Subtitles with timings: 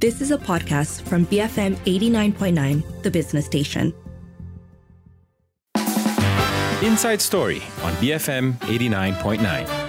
[0.00, 3.92] This is a podcast from BFM 89.9, the business station.
[6.84, 9.88] Inside Story on BFM 89.9.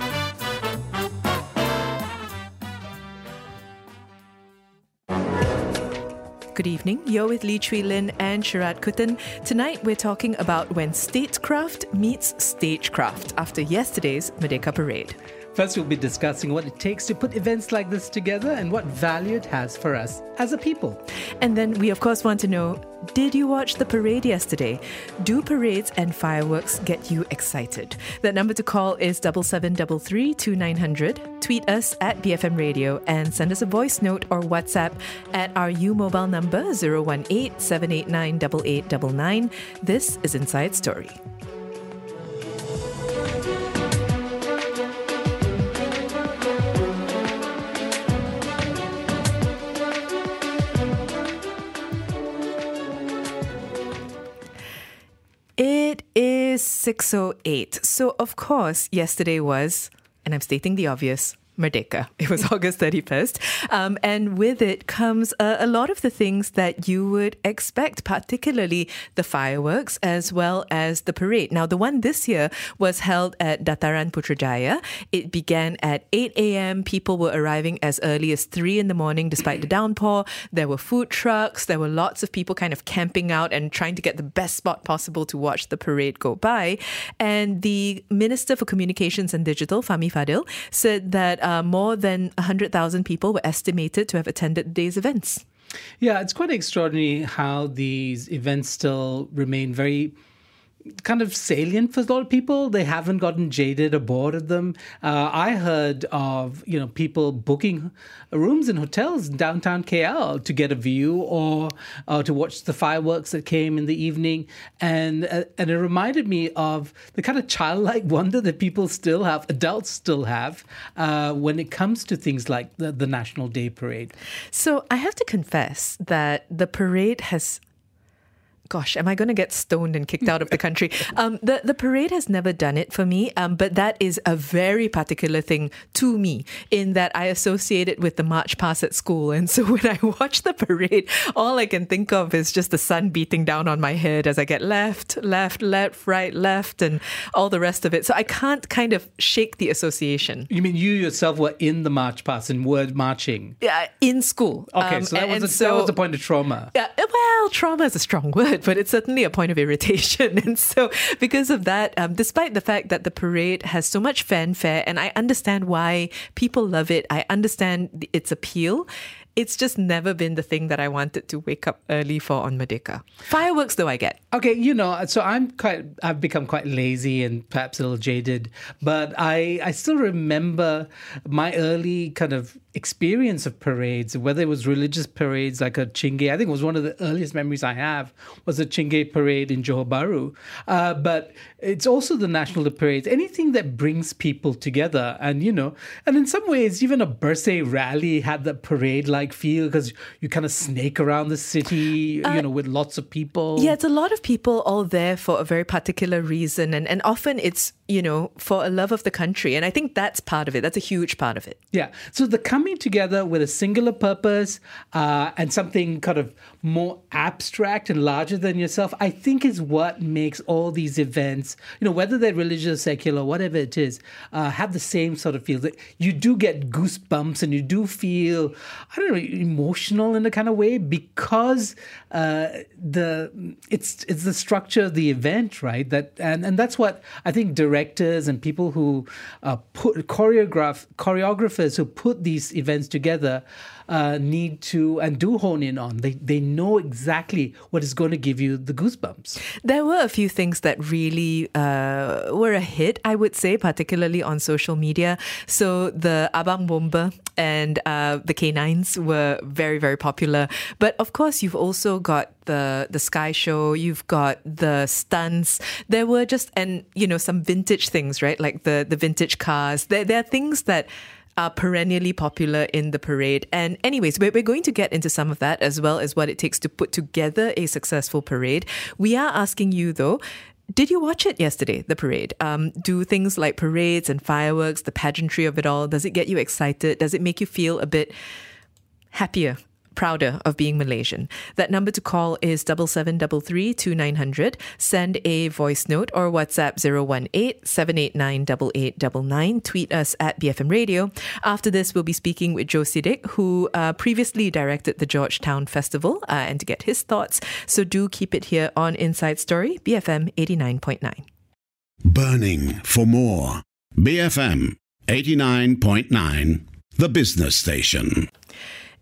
[6.56, 7.02] Good evening.
[7.06, 9.20] You're with Lee Chui Lin and Sharad Kuttan.
[9.46, 15.16] Tonight, we're talking about when statecraft meets stagecraft after yesterday's Merdeka Parade.
[15.54, 18.86] First, we'll be discussing what it takes to put events like this together and what
[18.86, 21.02] value it has for us as a people.
[21.42, 22.82] And then we, of course, want to know
[23.14, 24.80] did you watch the parade yesterday?
[25.24, 27.96] Do parades and fireworks get you excited?
[28.22, 31.42] That number to call is 7733 2900.
[31.42, 34.94] Tweet us at BFM Radio and send us a voice note or WhatsApp
[35.34, 39.52] at our U mobile number 018 789 8899.
[39.82, 41.10] This is Inside Story.
[56.00, 57.86] It is 6.08.
[57.86, 59.90] So, of course, yesterday was,
[60.24, 62.08] and I'm stating the obvious, Merdeka.
[62.18, 63.72] It was August 31st.
[63.72, 68.04] Um, and with it comes a, a, lot of the things that you would expect,
[68.04, 71.52] particularly the fireworks as well as the parade.
[71.52, 74.82] Now, the one this year was held at Dataran Putrajaya.
[75.12, 76.84] It began at 8 a.m.
[76.84, 80.26] People were arriving as early as 3 in the morning despite the downpour.
[80.54, 81.66] There were food trucks.
[81.66, 84.56] There were lots of people kind of camping out and trying to get the best
[84.56, 86.78] spot possible to watch the parade go by.
[87.20, 92.32] And the Minister for Communications and Digital, Fahmi Fadzil, said that uh, Uh, more than
[92.38, 95.46] 100,000 people were estimated to have attended the day's events.
[96.00, 100.14] Yeah, it's quite extraordinary how these events still remain very
[101.04, 102.70] kind of salient for a lot of people.
[102.70, 104.76] They haven't gotten jaded or bored of them.
[105.02, 107.92] Uh, I heard of you know people booking
[108.32, 111.70] rooms in hotels in downtown KL to get a view or
[112.08, 114.48] uh, to watch the fireworks that came in the evening,
[114.80, 119.24] and uh, and it reminded me of the kind of childlike wonder that people still
[119.24, 120.64] have, adults still have,
[120.98, 124.14] uh, when it comes to things like the, the National Day Parade.
[124.52, 127.60] So I have to confess that the parade has
[128.70, 130.92] gosh, am I going to get stoned and kicked out of the country?
[131.16, 134.36] Um, the the parade has never done it for me, um, but that is a
[134.36, 138.94] very particular thing to me in that I associate it with the march past at
[138.94, 142.72] school, and so when I watch the parade, all I can think of is just
[142.72, 146.82] the sun beating down on my head as I get left, left, left, right, left,
[146.82, 147.02] and
[147.34, 148.06] all the rest of it.
[148.06, 150.48] So I can't kind of shake the association.
[150.50, 153.58] You mean you yourself were in the march past and were marching?
[153.62, 154.70] Yeah, in school.
[154.74, 156.72] Okay, um, so, that, was a, so that was the point of trauma.
[156.76, 160.40] Yeah, well, trauma is a strong word but it's certainly a point of irritation.
[160.50, 160.90] And so,
[161.20, 165.00] because of that, um, despite the fact that the parade has so much fanfare, and
[165.00, 168.88] I understand why people love it, I understand its appeal
[169.40, 172.58] it's just never been the thing that I wanted to wake up early for on
[172.58, 173.04] Merdeka.
[173.20, 174.20] Fireworks, though, I get.
[174.34, 178.50] Okay, you know, so I'm quite, I've become quite lazy and perhaps a little jaded,
[178.82, 180.90] but I, I still remember
[181.26, 186.32] my early kind of experience of parades, whether it was religious parades like a Chingay.
[186.32, 188.14] I think it was one of the earliest memories I have
[188.46, 190.36] was a Chingay parade in Johor Bahru.
[190.68, 195.18] Uh, but it's also the national parades, anything that brings people together.
[195.20, 195.74] And, you know,
[196.06, 199.92] and in some ways, even a birthday rally had that parade like feel because
[200.22, 203.58] you kind of snake around the city, uh, you know, with lots of people.
[203.60, 206.74] Yeah, it's a lot of people all there for a very particular reason.
[206.76, 209.56] And, and often it's, you know, for a love of the country.
[209.56, 210.62] And I think that's part of it.
[210.62, 211.60] That's a huge part of it.
[211.72, 211.90] Yeah.
[212.12, 214.60] So the coming together with a singular purpose
[214.92, 220.02] uh, and something kind of more abstract and larger than yourself, I think is what
[220.02, 224.00] makes all these events, you know, whether they're religious, secular, whatever it is,
[224.34, 225.60] uh, have the same sort of feel.
[225.60, 228.54] That you do get goosebumps and you do feel,
[228.92, 231.76] I don't know, emotional in a kind of way because
[232.12, 235.90] uh, the it's it's the structure of the event, right?
[235.90, 239.06] That and and that's what I think directors and people who
[239.44, 243.44] uh, put choreograph choreographers who put these events together
[243.90, 245.98] uh, need to and do hone in on.
[245.98, 249.42] They they know exactly what is going to give you the goosebumps.
[249.64, 254.22] There were a few things that really uh, were a hit, I would say, particularly
[254.24, 255.18] on social media.
[255.48, 260.48] So the Abang Bomba and uh, the K9s were very very popular.
[260.78, 263.74] But of course, you've also got the the Sky Show.
[263.74, 265.60] You've got the stunts.
[265.90, 268.40] There were just and you know some vintage things, right?
[268.40, 269.86] Like the the vintage cars.
[269.86, 270.88] There there are things that
[271.40, 273.48] are perennially popular in the parade.
[273.54, 276.28] And, anyways, we're, we're going to get into some of that as well as what
[276.28, 278.66] it takes to put together a successful parade.
[278.98, 280.20] We are asking you, though,
[280.74, 282.34] did you watch it yesterday, the parade?
[282.42, 286.28] Um, do things like parades and fireworks, the pageantry of it all, does it get
[286.28, 287.00] you excited?
[287.00, 288.12] Does it make you feel a bit
[289.12, 289.58] happier
[289.96, 291.30] prouder of being Malaysian.
[291.56, 294.58] That number to call is 7733 2900.
[294.78, 299.62] Send a voice note or WhatsApp 018 789 8899.
[299.62, 301.12] Tweet us at BFM Radio.
[301.44, 305.66] After this, we'll be speaking with Joe Sidek, who uh, previously directed the George Town
[305.66, 307.40] Festival, uh, and to get his thoughts.
[307.66, 311.26] So do keep it here on Inside Story, BFM 89.9.
[312.04, 313.62] Burning for more.
[313.98, 314.76] BFM
[315.08, 316.62] 89.9,
[316.98, 318.30] the business station.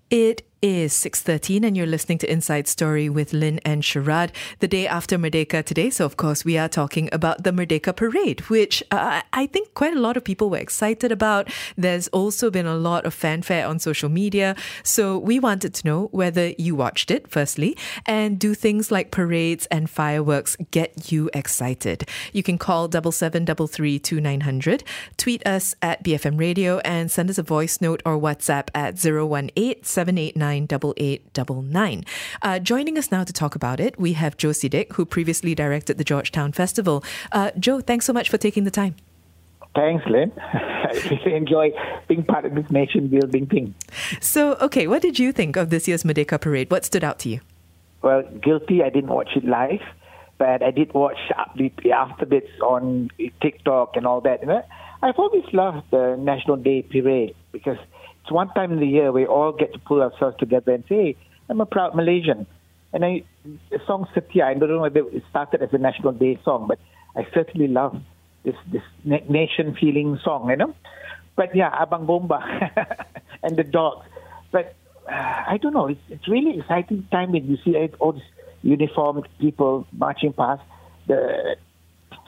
[0.10, 4.88] It is 6.13 and you're listening to Inside Story with Lynn and Sharad the day
[4.88, 5.90] after Merdeka today.
[5.90, 9.96] So, of course, we are talking about the Merdeka Parade, which uh, I think quite
[9.96, 11.50] a lot of people were excited about.
[11.76, 14.56] There's also been a lot of fanfare on social media.
[14.84, 19.68] So, we wanted to know whether you watched it, firstly, and do things like parades
[19.68, 22.08] and fireworks get you excited?
[22.34, 24.84] You can call 7733 2900,
[25.18, 30.47] tweet us at BFM Radio, and send us a voice note or WhatsApp at 018
[30.48, 32.06] 789 8899.
[32.42, 35.98] Uh, joining us now to talk about it, we have Joe Sidek, who previously directed
[35.98, 37.04] the George Town Festival.
[37.32, 38.96] Uh, Joe, thanks so much for taking the time.
[39.76, 40.32] Thanks, Lynn.
[40.42, 41.72] I really enjoy
[42.08, 43.76] being part of this nation building thing.
[44.22, 46.72] So, okay, what did you think of this year's Merdeka Parade?
[46.72, 47.42] What stood out to you?
[48.02, 49.82] Well, guilty, I didn't watch it live,
[50.38, 51.18] but I did watch
[51.56, 53.10] the after bits on
[53.42, 54.40] TikTok and all that.
[55.02, 57.78] I've always loved the National Day Parade because
[58.28, 60.96] it's one time in the year we all get to pull ourselves together and say,
[60.96, 61.16] hey,
[61.48, 62.46] I'm a proud Malaysian.
[62.92, 63.24] And I,
[63.70, 66.78] the song Setia, I don't know whether it started as a National Day song, but
[67.16, 67.96] I certainly love
[68.44, 70.76] this this nation feeling song, you know.
[71.38, 72.44] But yeah, Abang Bomba
[73.44, 74.06] and the dogs.
[74.52, 74.76] But
[75.10, 75.88] uh, I don't know.
[75.88, 78.32] It's it's really exciting time when you see all these
[78.62, 80.64] uniformed people marching past
[81.08, 81.56] the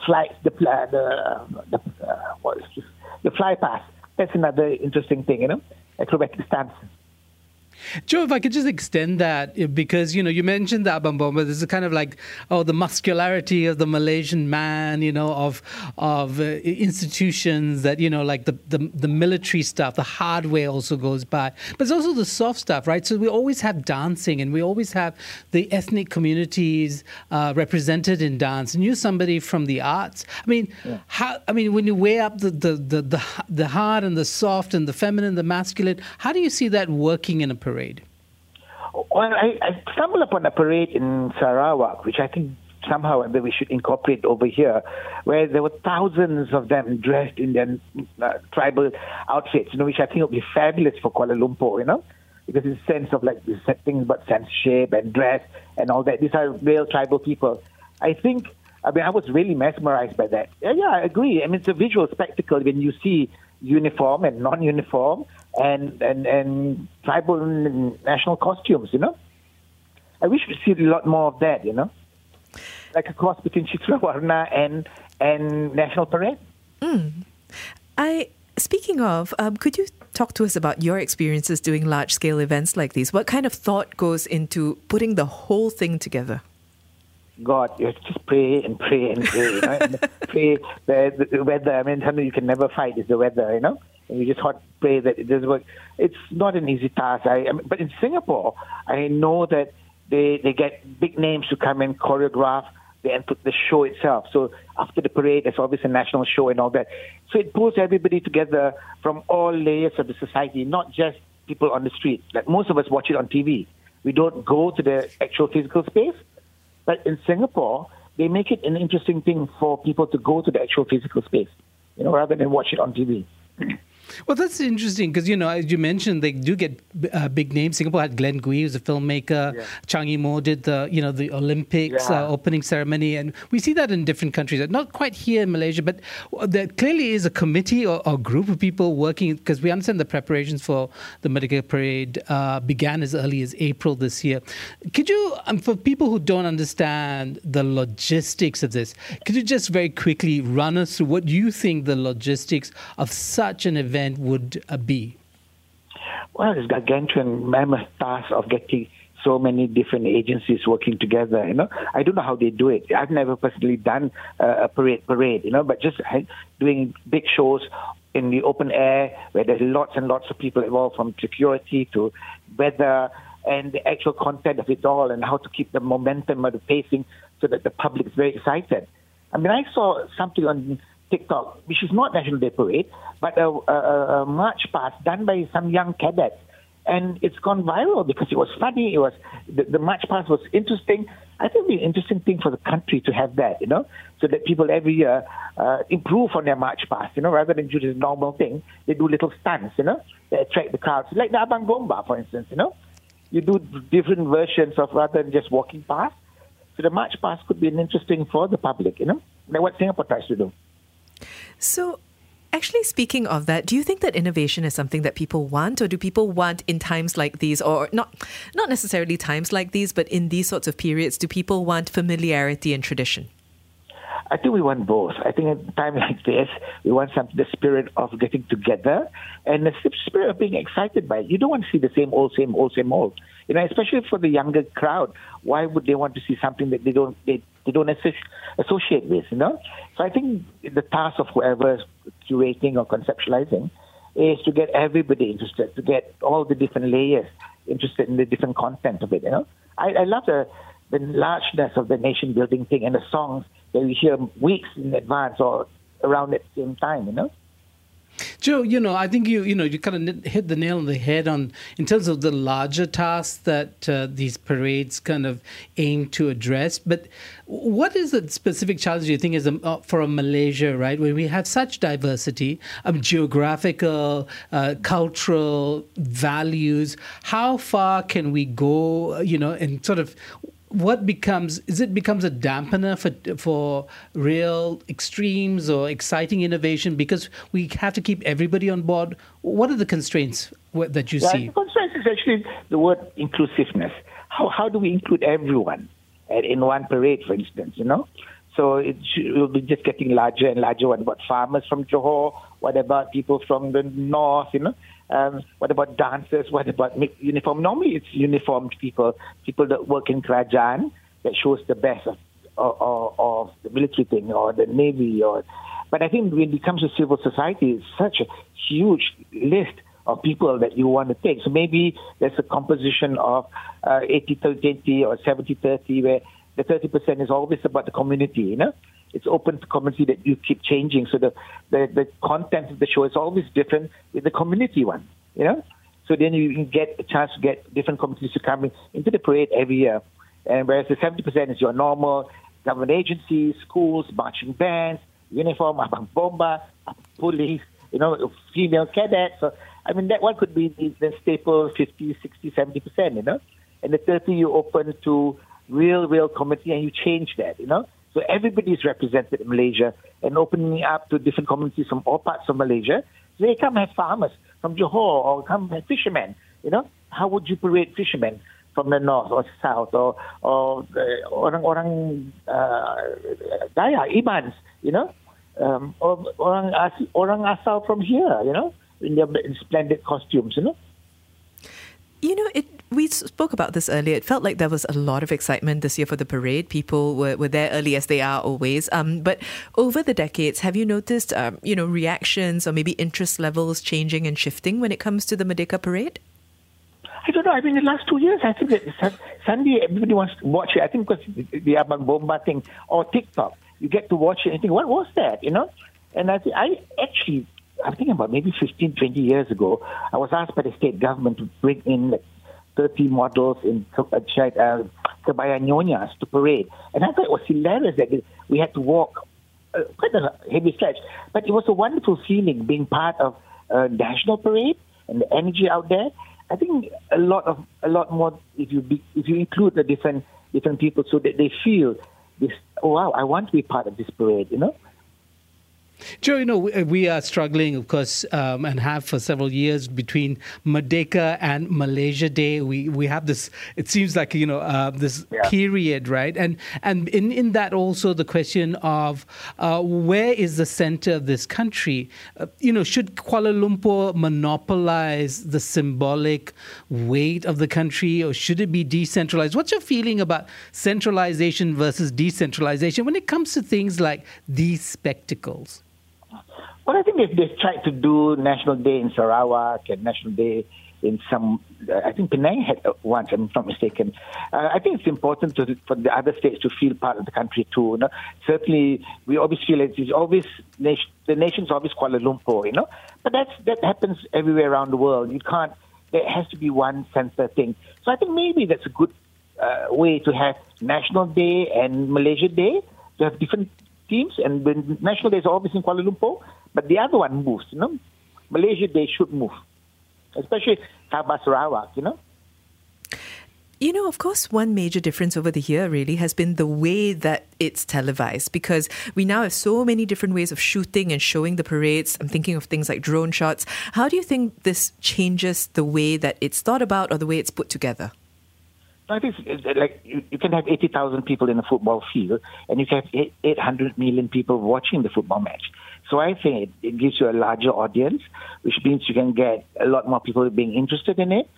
[0.06, 2.84] flight, the the the uh, what is this?
[3.22, 3.84] the fly past.
[4.16, 5.60] That's another interesting thing, you know
[6.12, 6.72] Robert Stabs
[8.06, 11.18] Joe, if I could just extend that, eh, because you know you mentioned the Abang
[11.18, 11.44] Bomba.
[11.44, 12.16] This is kind of like
[12.50, 15.62] oh the muscularity of the Malaysian man, you know, of
[15.98, 20.66] of uh, institutions that you know like the, the the military stuff, the hard way
[20.66, 23.06] also goes by, but it's also the soft stuff, right?
[23.06, 25.14] So we always have dancing, and we always have
[25.50, 28.74] the ethnic communities uh, represented in dance.
[28.74, 30.24] And you're somebody from the arts.
[30.44, 30.98] I mean, yeah.
[31.06, 31.38] how?
[31.48, 34.74] I mean, when you weigh up the the, the the the hard and the soft
[34.74, 38.02] and the feminine, the masculine, how do you see that working in a parade?
[38.92, 42.52] Well, I, I stumbled upon a parade in Sarawak, which I think
[42.88, 44.82] somehow we should incorporate over here,
[45.24, 47.78] where there were thousands of them dressed in their
[48.22, 48.90] uh, tribal
[49.28, 52.02] outfits, you know, which I think would be fabulous for Kuala Lumpur, you know,
[52.46, 53.38] because it's a sense of like
[53.84, 55.42] things about censorship and dress
[55.76, 56.20] and all that.
[56.20, 57.62] These are real tribal people.
[58.00, 58.46] I think,
[58.82, 60.48] I mean, I was really mesmerized by that.
[60.60, 61.42] Yeah, yeah I agree.
[61.44, 63.30] I mean, it's a visual spectacle when you see
[63.60, 68.90] uniform and non-uniform and and and tribal and national costumes.
[68.92, 69.16] You know,
[70.22, 71.64] I wish we see a lot more of that.
[71.64, 71.90] You know,
[72.94, 74.88] like a cross between Citra Warna and
[75.20, 76.38] and National Parade.
[76.80, 77.24] Mm.
[77.98, 82.38] I speaking of, um, could you talk to us about your experiences doing large scale
[82.38, 83.12] events like these?
[83.12, 86.42] What kind of thought goes into putting the whole thing together?
[87.42, 89.54] God, you just pray and pray and pray.
[89.54, 89.78] You know?
[90.28, 91.72] pray the, the weather.
[91.72, 93.54] I mean, something you can never fight is the weather.
[93.54, 93.78] You know,
[94.12, 95.62] you just hot pray that it does work.
[95.98, 97.26] It's not an easy task.
[97.26, 98.54] I, I but in Singapore,
[98.86, 99.72] I know that
[100.10, 102.66] they they get big names to come and choreograph
[103.02, 103.10] the
[103.44, 104.26] the show itself.
[104.32, 106.88] So after the parade, there's always a national show and all that.
[107.32, 111.84] So it pulls everybody together from all layers of the society, not just people on
[111.84, 112.22] the street.
[112.34, 113.66] Like most of us watch it on TV.
[114.02, 116.14] We don't go to the actual physical space.
[116.86, 120.60] But in Singapore, they make it an interesting thing for people to go to the
[120.60, 121.48] actual physical space,
[121.96, 123.24] you know, rather than watch it on TV.
[124.26, 126.80] Well, that's interesting because you know, as you mentioned, they do get
[127.12, 127.76] uh, big names.
[127.76, 129.54] Singapore had Glen Goei, who's a filmmaker.
[129.54, 129.64] Yeah.
[129.86, 132.24] Zhang Yimou did the you know the Olympics yeah.
[132.24, 134.68] uh, opening ceremony, and we see that in different countries.
[134.68, 136.00] Not quite here in Malaysia, but
[136.46, 140.04] there clearly is a committee or, or group of people working because we understand the
[140.04, 140.88] preparations for
[141.22, 144.40] the Merdeka Parade uh, began as early as April this year.
[144.94, 149.68] Could you, um, for people who don't understand the logistics of this, could you just
[149.68, 154.18] very quickly run us through what you think the logistics of such an event event
[154.18, 155.16] would uh, be?
[156.34, 158.88] Well, it's gargantuan mammoth task of getting
[159.22, 161.46] so many different agencies working together.
[161.46, 162.86] You know, I don't know how they do it.
[162.96, 165.44] I've never personally done uh, a parade, parade.
[165.44, 166.00] You know, but just
[166.58, 167.60] doing big shows
[168.14, 172.12] in the open air where there's lots and lots of people involved, from security to
[172.56, 173.10] weather
[173.46, 176.58] and the actual content of it all, and how to keep the momentum of the
[176.58, 177.04] pacing
[177.40, 178.86] so that the public is very excited.
[179.32, 180.80] I mean, I saw something on
[181.10, 182.88] TikTok, which is not National Day Parade,
[183.20, 186.40] but a, a, a march past done by some young cadets.
[186.86, 188.94] and it's gone viral because it was funny.
[188.94, 189.12] It was
[189.48, 191.06] the, the march past was interesting.
[191.38, 193.86] I think it'd be an interesting thing for the country to have that, you know,
[194.20, 195.24] so that people every year
[195.56, 198.62] uh, improve on their march past, you know, rather than do this normal thing.
[198.86, 202.18] They do little stunts, you know, that attract the crowds, like the Abang Bomba, for
[202.18, 202.74] instance, you know.
[203.30, 203.58] You do
[203.90, 206.14] different versions of rather than just walking past.
[206.76, 209.74] So the march past could be an interesting for the public, you know, like what
[209.78, 210.52] Singapore tries to do.
[211.58, 212.00] So,
[212.52, 215.88] actually, speaking of that, do you think that innovation is something that people want, or
[215.88, 218.14] do people want in times like these, or not,
[218.54, 222.74] not necessarily times like these, but in these sorts of periods, do people want familiarity
[222.74, 223.28] and tradition?
[224.30, 225.14] I think we want both.
[225.24, 226.48] I think at a time like this,
[226.84, 229.08] we want some the spirit of getting together
[229.44, 229.72] and the
[230.06, 231.26] spirit of being excited by it.
[231.26, 233.20] You don't want to see the same old, same old, same old.
[233.48, 235.12] You know, especially for the younger crowd.
[235.42, 239.24] Why would they want to see something that they don't they, they don't associate with?
[239.30, 239.60] You know.
[239.96, 241.82] So I think the task of whoever's
[242.28, 243.70] curating or conceptualizing
[244.16, 247.26] is to get everybody interested, to get all the different layers
[247.66, 249.22] interested in the different content of it.
[249.22, 249.46] You know,
[249.78, 250.48] I, I love the
[250.90, 254.92] the largeness of the nation building thing and the songs that we hear weeks in
[254.94, 255.66] advance or
[256.02, 257.30] around at the same time, you know?
[258.40, 260.86] Joe, you know, I think you you know you kind of hit the nail on
[260.86, 265.40] the head on in terms of the larger tasks that uh, these parades kind of
[265.76, 266.78] aim to address.
[266.78, 267.06] But
[267.46, 271.14] what is the specific challenge you think is a, uh, for a Malaysia, right, where
[271.14, 276.96] we have such diversity of geographical, uh, cultural values?
[277.24, 280.14] How far can we go, you know, and sort of
[280.70, 286.96] what becomes is it becomes a dampener for for real extremes or exciting innovation?
[286.96, 289.16] Because we have to keep everybody on board.
[289.42, 291.46] What are the constraints that you yeah, see?
[291.48, 293.92] the constraints is actually the word inclusiveness.
[294.28, 295.88] How how do we include everyone
[296.28, 298.06] in one parade for instance you know?
[298.56, 300.88] So it will be just getting larger and larger.
[300.88, 302.32] What about farmers from johor?
[302.60, 304.74] What about people from the north you know
[305.10, 306.46] um, what about dancers?
[306.50, 307.62] What about uniform?
[307.62, 310.92] Normally, it's uniformed people, people that work in Kerajaan
[311.24, 312.16] that shows the best of,
[312.56, 315.22] of, of the military thing or the navy.
[315.22, 315.44] Or,
[315.90, 318.26] but I think when it comes to civil society, it's such a
[318.68, 321.42] huge list of people that you want to take.
[321.44, 323.46] So maybe there's a composition of
[323.84, 326.20] uh, 80 30 or 70 30 where
[326.56, 328.72] the 30% is always about the community, you know?
[329.12, 331.06] It's open to community that you keep changing.
[331.10, 331.32] So the,
[331.70, 335.64] the, the content of the show is always different with the community one, you know?
[336.06, 339.10] So then you can get a chance to get different communities to come in, into
[339.10, 340.02] the parade every year.
[340.46, 342.30] And whereas the 70% is your normal
[342.64, 345.00] government agencies, schools, marching bands,
[345.30, 346.62] uniform, abang bomba,
[347.18, 347.62] police,
[347.92, 349.34] you know, female cadets.
[349.40, 349.52] So,
[349.86, 353.40] I mean, that one could be the, the staple 50, 60, 70%, you know?
[353.82, 355.38] And the 30 you open to
[355.68, 357.88] real, real community and you change that, you know?
[358.14, 362.48] So everybody is represented in Malaysia and opening up to different communities from all parts
[362.48, 363.04] of Malaysia.
[363.38, 366.34] So they come as farmers from Johor or come as fishermen.
[366.62, 368.40] You know, how would you parade fishermen
[368.74, 372.96] from the north or south or or uh, orang-orang uh,
[373.76, 375.14] Ibans, you know,
[375.60, 376.72] um, or orang
[377.14, 379.26] orang asal from here, you know, in their
[379.60, 380.76] splendid costumes, you know.
[382.22, 382.79] You know, it.
[382.92, 384.16] We spoke about this earlier.
[384.16, 386.68] It felt like there was a lot of excitement this year for the parade.
[386.68, 388.88] People were, were there early as they are always.
[388.90, 389.38] Um, but
[389.78, 394.26] over the decades, have you noticed, um, you know, reactions or maybe interest levels changing
[394.26, 396.18] and shifting when it comes to the Merdeka parade?
[397.04, 397.52] I don't know.
[397.52, 399.14] I mean, the last two years, I think that
[399.46, 400.82] Sunday everybody wants to watch it.
[400.82, 404.60] I think because the Abang Bomba thing or TikTok, you get to watch it and
[404.60, 405.44] think, what was that?
[405.44, 405.70] You know?
[406.12, 407.46] And I, think I actually
[407.84, 411.38] I'm thinking about maybe 15, 20 years ago, I was asked by the state government
[411.38, 412.18] to bring in
[412.76, 414.02] like 30 models in uh,
[415.26, 416.68] Kebaya to parade.
[416.94, 418.08] And I thought it was hilarious that
[418.48, 419.26] we had to walk
[419.74, 420.96] uh, quite a heavy stretch.
[421.32, 423.36] But it was a wonderful feeling being part of
[423.68, 424.76] a national parade
[425.08, 426.10] and the energy out there.
[426.50, 429.84] I think a lot of a lot more if you be, if you include the
[429.84, 431.94] different different people so that they feel
[432.40, 432.50] this.
[432.82, 434.48] Oh wow, I want to be part of this parade.
[434.50, 434.76] You know.
[436.20, 440.38] Joe, you know, we are struggling, of course, um, and have for several years between
[440.66, 442.60] Merdeka and Malaysia Day.
[442.60, 443.50] We we have this.
[443.76, 445.48] It seems like you know uh, this yeah.
[445.48, 446.36] period, right?
[446.36, 449.26] And and in in that also the question of
[449.58, 452.10] uh, where is the center of this country?
[452.36, 456.52] Uh, you know, should Kuala Lumpur monopolize the symbolic
[456.88, 459.54] weight of the country, or should it be decentralized?
[459.54, 465.82] What's your feeling about centralization versus decentralization when it comes to things like these spectacles?
[466.86, 470.66] Well, I think if they tried to do National Day in Sarawak and National Day
[471.02, 474.12] in some, uh, I think Penang had once, I'm not mistaken.
[474.52, 477.32] Uh, I think it's important to, for the other states to feel part of the
[477.32, 477.92] country too.
[477.92, 478.08] You know?
[478.46, 480.44] Certainly, we always feel it is always
[480.78, 482.88] nation, the nation's always Kuala Lumpur, you know.
[483.22, 485.32] But that's that happens everywhere around the world.
[485.32, 485.72] You can't
[486.12, 487.74] there has to be one center thing.
[488.04, 489.12] So I think maybe that's a good
[489.60, 492.82] uh, way to have National Day and Malaysia Day
[493.18, 493.68] to have different
[494.10, 494.34] teams.
[494.42, 496.42] And the National Day is always in Kuala Lumpur,
[496.74, 497.66] but the other one moves.
[497.70, 497.98] You know,
[498.50, 499.54] Malaysia Day should move,
[500.36, 500.78] especially
[501.12, 501.94] Sabah Sarawak.
[501.94, 502.18] You know.
[503.80, 507.14] You know, of course, one major difference over the year really has been the way
[507.14, 511.56] that it's televised because we now have so many different ways of shooting and showing
[511.56, 512.18] the parades.
[512.20, 513.64] I'm thinking of things like drone shots.
[513.92, 517.38] How do you think this changes the way that it's thought about or the way
[517.38, 518.12] it's put together?
[519.10, 522.40] I think it's uh, like you, you can have 80,000 people in a football field
[522.68, 525.62] and you can have 800 million people watching the football match.
[526.08, 528.22] So I think it, it gives you a larger audience,
[528.62, 531.48] which means you can get a lot more people being interested in it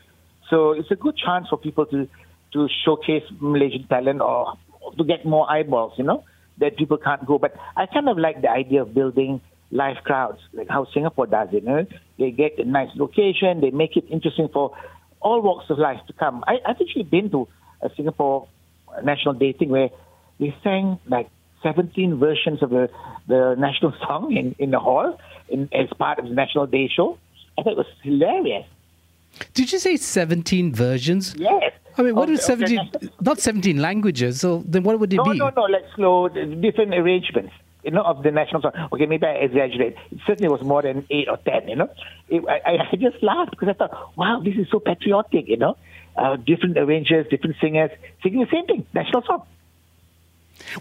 [0.52, 2.06] so it's a good chance for people to,
[2.52, 4.58] to showcase Malaysian talent or
[4.98, 6.24] to get more eyeballs, you know,
[6.58, 7.38] that people can't go.
[7.38, 9.40] But I kind of like the idea of building
[9.70, 11.62] live crowds, like how Singapore does it.
[11.62, 11.86] You know?
[12.18, 14.76] They get a nice location, they make it interesting for
[15.22, 16.44] all walks of life to come.
[16.46, 17.48] I, I've actually been to
[17.80, 18.48] a Singapore
[19.02, 19.90] national day thing where
[20.38, 21.30] they sang like
[21.62, 22.90] 17 versions of the,
[23.28, 27.18] the national song in, in the hall in, as part of the National Day show.
[27.58, 28.66] I thought it was hilarious.
[29.54, 31.34] Did you say 17 versions?
[31.38, 31.72] Yes.
[31.96, 32.90] I mean, what is 17?
[33.20, 34.40] Not 17 languages.
[34.40, 35.38] So then what would it no, be?
[35.38, 35.62] No, no, no.
[35.62, 37.52] Like slow, different arrangements.
[37.82, 38.72] You know, of the national song.
[38.92, 39.96] Okay, maybe I exaggerate.
[40.10, 41.68] It certainly was more than eight or ten.
[41.68, 41.90] You know,
[42.28, 45.48] it, I, I just laughed because I thought, wow, this is so patriotic.
[45.48, 45.76] You know,
[46.16, 47.90] uh, different arrangers, different singers
[48.22, 49.46] singing the same thing, national song.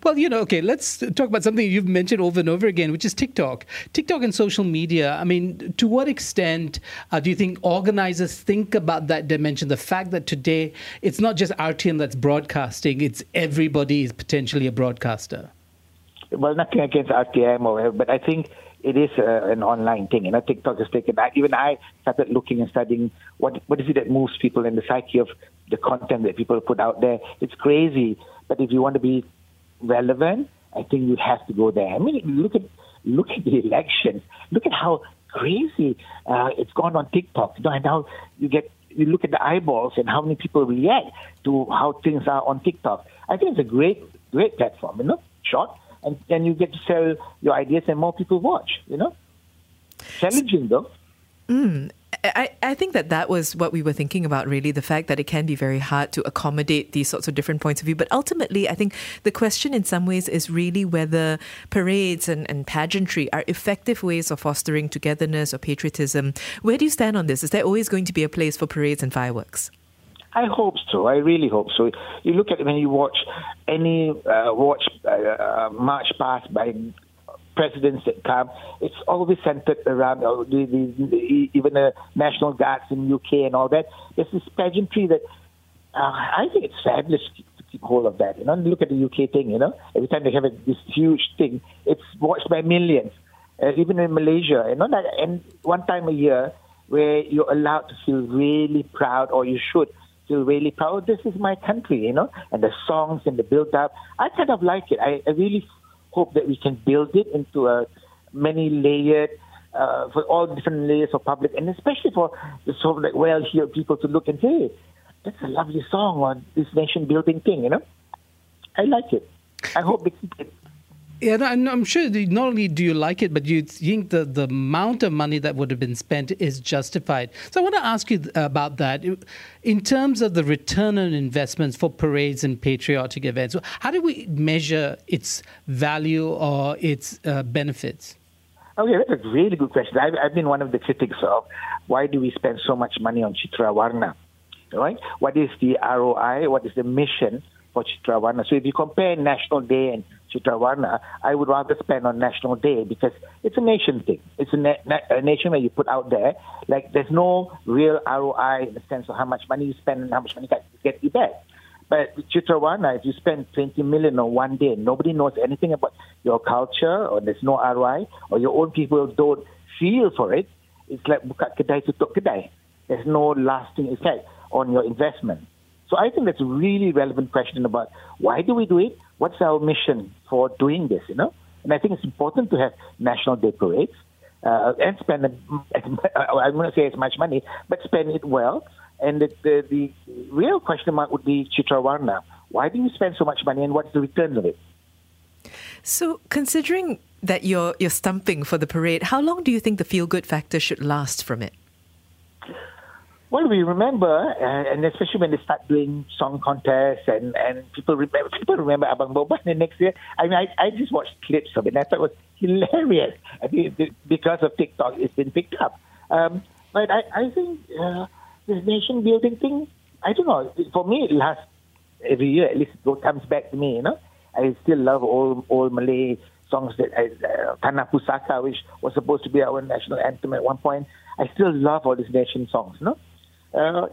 [0.04, 3.06] Well, you know, okay, let's talk about something you've mentioned over and over again, which
[3.06, 3.66] is TikTok.
[3.94, 5.16] TikTok and social media.
[5.16, 6.80] I mean, to what extent
[7.12, 9.68] uh, do you think organizers think about that dimension?
[9.68, 14.72] The fact that today it's not just RTM that's broadcasting, it's everybody is potentially a
[14.72, 15.50] broadcaster.
[16.32, 18.50] Well, nothing against RTM or whatever, but I think
[18.84, 20.26] it is uh, an online thing.
[20.26, 21.32] You know, TikTok has taken that.
[21.36, 24.84] Even I started looking and studying what what is it that moves people and the
[24.88, 25.28] psyche of
[25.70, 27.20] the content that people put out there.
[27.42, 29.26] It's crazy, but if you want to be
[29.82, 31.88] relevant, I think you have to go there.
[31.88, 32.64] I mean, look at
[33.04, 34.22] look at the elections.
[34.52, 37.56] Look at how crazy uh, it's gone on TikTok.
[37.58, 38.06] You know, and now
[38.40, 41.08] you get you look at the eyeballs and how many people react
[41.44, 43.06] to how things are on TikTok.
[43.30, 44.02] I think it's a great
[44.32, 45.00] great platform.
[45.00, 45.72] You know, short
[46.04, 48.82] and then you get to sell your ideas and more people watch.
[48.88, 49.16] You know,
[50.20, 50.90] challenging though.
[51.48, 51.92] Mm.
[52.24, 55.20] I, I think that that was what we were thinking about, really, the fact that
[55.20, 57.96] it can be very hard to accommodate these sorts of different points of view.
[57.96, 61.40] But ultimately, I think the question in some ways is really whether
[61.72, 66.34] parades and, and pageantry are effective ways of fostering togetherness or patriotism.
[66.62, 67.44] Where do you stand on this?
[67.44, 69.72] Is there always going to be a place for parades and fireworks?
[70.34, 71.08] I hope so.
[71.08, 71.92] I really hope so.
[72.24, 73.18] You look at when you watch
[73.68, 76.74] any uh, watch uh, uh march past by
[77.56, 82.86] presidents that come, it's always centered around uh, the, the, the, even the National Guards
[82.92, 83.86] in UK and all that.
[84.16, 85.22] There's this pageantry that
[85.94, 88.40] uh, I think it's fabulous to keep hold of that.
[88.40, 89.52] You know, look at the UK thing.
[89.52, 93.12] You know, every time they have a, this huge thing, it's watched by millions.
[93.62, 96.52] Uh, even in Malaysia, you know, that, and one time a year
[96.88, 99.90] where you're allowed to feel really proud, or you should
[100.40, 101.08] really proud.
[101.08, 103.94] This is my country, you know, and the songs and the build up.
[104.20, 105.00] I kind of like it.
[105.00, 105.68] I, I really
[106.12, 107.86] hope that we can build it into a
[108.34, 109.30] many layered
[109.74, 112.32] uh, for all different layers of public, and especially for
[112.66, 114.72] the sort of like well-heeled people to look and say,
[115.24, 117.82] "That's a lovely song on this nation-building thing," you know.
[118.78, 119.30] I like it.
[119.76, 120.54] I hope they keep it.
[121.22, 124.46] Yeah, and I'm sure not only do you like it, but you think the, the
[124.46, 127.30] amount of money that would have been spent is justified.
[127.52, 129.06] So I want to ask you about that.
[129.62, 134.26] In terms of the return on investments for parades and patriotic events, how do we
[134.32, 138.16] measure its value or its uh, benefits?
[138.80, 140.00] Okay, that's a really good question.
[140.00, 141.46] I've, I've been one of the critics of
[141.86, 144.16] why do we spend so much money on Citra Warna?
[144.74, 144.98] Right?
[145.20, 146.50] What is the ROI?
[146.50, 148.44] What is the mission for Citra Warna?
[148.50, 152.56] So if you compare National Day and Citra Warna, I would rather spend on National
[152.56, 153.12] Day because
[153.44, 154.20] it's a nation thing.
[154.38, 156.34] It's a, na- a nation where you put out there.
[156.68, 160.12] Like there's no real ROI in the sense of how much money you spend and
[160.12, 161.32] how much money you get you back.
[161.92, 162.16] But
[162.48, 165.92] Warna, if you spend 20 million on one day, nobody knows anything about
[166.24, 169.46] your culture, or there's no ROI, or your own people don't
[169.78, 170.48] feel for it.
[170.88, 172.50] It's like buka kedai tutup kedai.
[172.88, 175.42] There's no lasting effect on your investment.
[175.90, 177.90] So I think that's a really relevant question about
[178.20, 178.98] why do we do it?
[179.22, 181.04] What's our mission for doing this?
[181.08, 181.32] You know,
[181.64, 183.94] and I think it's important to have national day parades
[184.42, 185.24] uh, and spend.
[185.24, 188.66] I'm going to say as much money, but spend it well.
[189.00, 189.94] And the, the, the
[190.32, 192.22] real question mark would be Citra Warna.
[192.50, 194.58] Why do you spend so much money, and what's the return of it?
[195.84, 199.86] So, considering that you're you're stumping for the parade, how long do you think the
[199.86, 201.54] feel good factor should last from it?
[203.32, 207.96] Well, we remember, uh, and especially when they start doing song contests, and, and people
[207.96, 209.94] remember people remember Abang Bomba the next year.
[210.20, 213.18] I mean, I, I just watched clips of it, and I thought it was hilarious.
[213.42, 215.80] I mean, because of TikTok, it's been picked up.
[216.10, 218.08] Um, but I, I think uh,
[218.48, 219.68] this nation building thing,
[220.04, 220.54] I don't know.
[220.74, 221.46] For me, it lasts
[222.04, 222.50] every year.
[222.50, 223.78] At least it comes back to me.
[223.78, 224.00] You know,
[224.36, 226.18] I still love old old Malay
[226.50, 230.58] songs that uh, Tanah Pusaka, which was supposed to be our national anthem at one
[230.58, 230.88] point.
[231.18, 232.76] I still love all these nation songs.
[232.82, 232.98] You know
[233.54, 233.88] uh,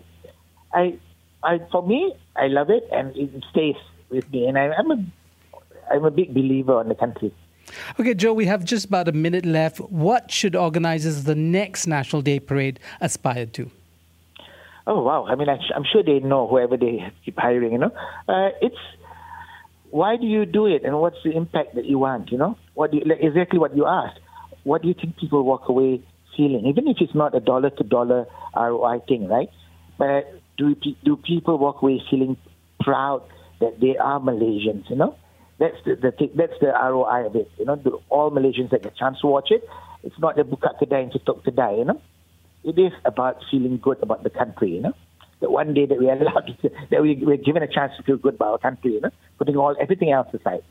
[0.73, 0.99] I,
[1.43, 3.77] I, for me, I love it and it stays
[4.11, 4.47] with me.
[4.47, 5.05] And I, I'm a,
[5.91, 7.33] I'm a big believer on the country.
[8.01, 9.79] Okay, Joe, we have just about a minute left.
[9.79, 13.71] What should organizers of the next National Day Parade aspire to?
[14.87, 15.27] Oh wow!
[15.27, 17.73] I mean, I'm sure they know whoever they keep hiring.
[17.73, 17.93] You know,
[18.27, 18.79] uh, it's
[19.91, 22.33] why do you do it, and what's the impact that you want?
[22.33, 24.19] You know, what you, exactly what you asked.
[24.65, 26.01] What do you think people walk away
[26.39, 29.51] even if it's not a dollar to dollar ROI thing, right?
[29.99, 30.75] But do
[31.05, 32.37] do people walk away feeling
[32.81, 33.23] proud
[33.61, 34.89] that they are Malaysians?
[34.91, 35.17] You know,
[35.59, 37.51] that's the, the that's the ROI of it.
[37.59, 39.67] You know, do all Malaysians that get a chance to watch it?
[40.03, 41.79] It's not the buka kedai and tutup kedai.
[41.79, 42.01] You know,
[42.65, 44.71] it is about feeling good about the country.
[44.71, 44.93] You know,
[45.41, 48.03] that one day that we are allowed to, that we, we're given a chance to
[48.03, 48.95] feel good about our country.
[48.95, 50.63] You know, putting all everything else aside.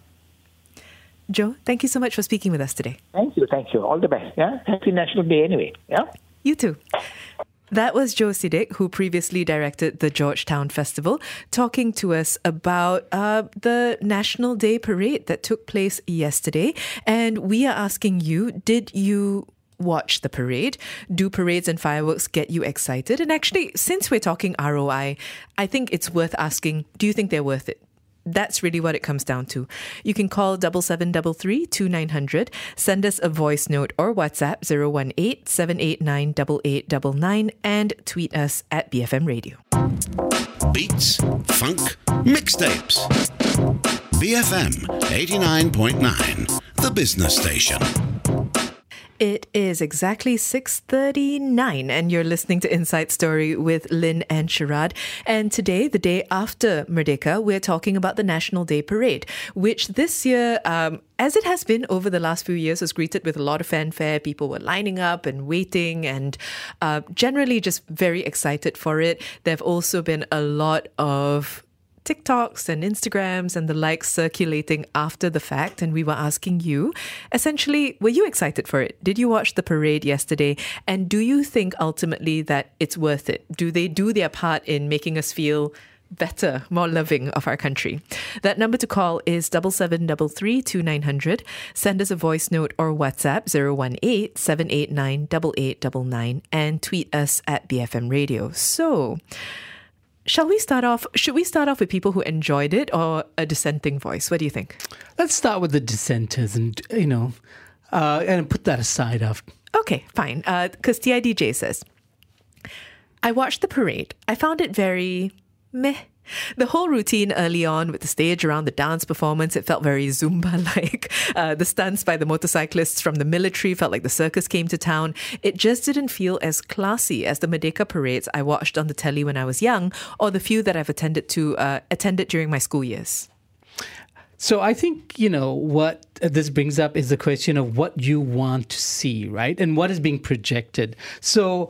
[1.30, 2.98] Joe, thank you so much for speaking with us today.
[3.13, 3.86] Thank you, thank you.
[3.86, 4.38] All the best.
[4.38, 5.74] Yeah, happy National Day anyway.
[5.90, 6.06] Yeah.
[6.44, 6.78] You too.
[7.70, 11.20] That was Joe Sidek, who previously directed the George Town Festival,
[11.52, 16.74] talking to us about uh, the National Day Parade that took place yesterday.
[17.06, 19.48] And we are asking you, did you
[19.80, 20.78] watch the parade?
[21.13, 23.20] Do parades and fireworks get you excited?
[23.20, 25.18] And actually, since we're talking ROI,
[25.58, 27.82] I think it's worth asking, do you think they're worth it?
[28.34, 29.68] That's really what it comes down to.
[30.04, 33.94] You can call double seven double three two nine hundred, send us a voice note
[33.98, 39.58] or WhatsApp 018 789 8899 and tweet us at BFM Radio.
[40.72, 41.18] Beats,
[41.58, 41.80] funk,
[42.26, 43.08] mixtapes.
[44.20, 44.74] BFM
[45.10, 48.07] 89.9, the business station.
[49.19, 54.93] It is exactly 6:39 and you're listening to Inside Story with Lynn and Sharad.
[55.25, 59.25] And today, the day after Merdeka, we're talking about the National Day Parade,
[59.56, 63.25] which this year um, as it has been over the last few years, was greeted
[63.25, 64.19] with a lot of fanfare.
[64.19, 66.38] People were lining up and waiting and
[66.82, 69.21] uh, generally just very excited for it.
[69.43, 71.63] There have also been a lot of
[72.08, 75.82] TikToks and Instagrams and the likes circulating after the fact.
[75.82, 76.93] And we were asking you,
[77.34, 78.98] essentially, were you excited for it?
[79.04, 80.56] Did you watch the parade yesterday?
[80.88, 83.46] And do you think ultimately that it's worth it?
[83.52, 85.74] Do they do their part in making us feel
[86.10, 88.00] better, more loving of our country.
[88.41, 91.43] That number to call is double seven double three two nine hundred.
[91.74, 98.10] Send us a voice note or WhatsApp 018 789 8899 and tweet us at BFM
[98.10, 98.52] Radio.
[98.52, 99.17] So
[100.28, 101.08] Shall we start off?
[101.16, 104.30] Should we start off with people who enjoyed it or a dissenting voice?
[104.30, 104.76] What do you think?
[105.18, 107.32] Let's start with the dissenters and, you know,
[107.94, 109.54] uh, and put that aside after.
[109.74, 110.40] Okay, fine.
[110.40, 111.84] Because uh, TIDJ says,
[113.24, 114.16] I watched the parade.
[114.28, 115.32] I found it very
[115.72, 115.96] meh.
[116.56, 120.08] The whole routine early on with the stage around the dance performance, it felt very
[120.08, 121.12] Zumba like.
[121.36, 124.78] Uh, the stunts by the motorcyclists from the military felt like the circus came to
[124.78, 125.13] town.
[125.44, 129.24] It just didn't feel as classy as the Merdeka parades I watched on the telly
[129.24, 132.58] when I was young, or the few that I've attended to uh, attended during my
[132.58, 133.30] school years.
[134.38, 138.20] So I think, you know, what this brings up is the question of what you
[138.20, 139.60] want to see, right?
[139.60, 140.96] And what is being projected.
[141.22, 141.70] So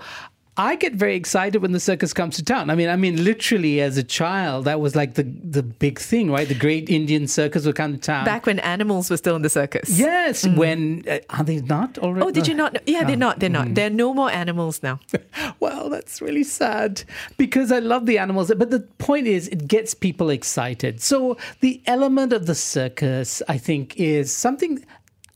[0.60, 2.72] I get very excited when the circus comes to town.
[2.72, 6.32] I mean, I mean, literally as a child, that was like the the big thing,
[6.32, 6.48] right?
[6.48, 9.50] The Great Indian Circus would come to town back when animals were still in the
[9.50, 10.00] circus.
[10.00, 10.58] Yes, mm.
[10.58, 12.26] when uh, are they not already?
[12.26, 12.74] Oh, did you not?
[12.74, 12.80] Know?
[12.88, 13.40] Yeah, they're not.
[13.40, 13.68] They're not.
[13.68, 13.76] Mm.
[13.76, 15.00] There are no more animals now.
[15.60, 17.04] well, that's really sad
[17.38, 18.52] because I love the animals.
[18.58, 21.02] But the point is, it gets people excited.
[21.02, 24.84] So the element of the circus, I think, is something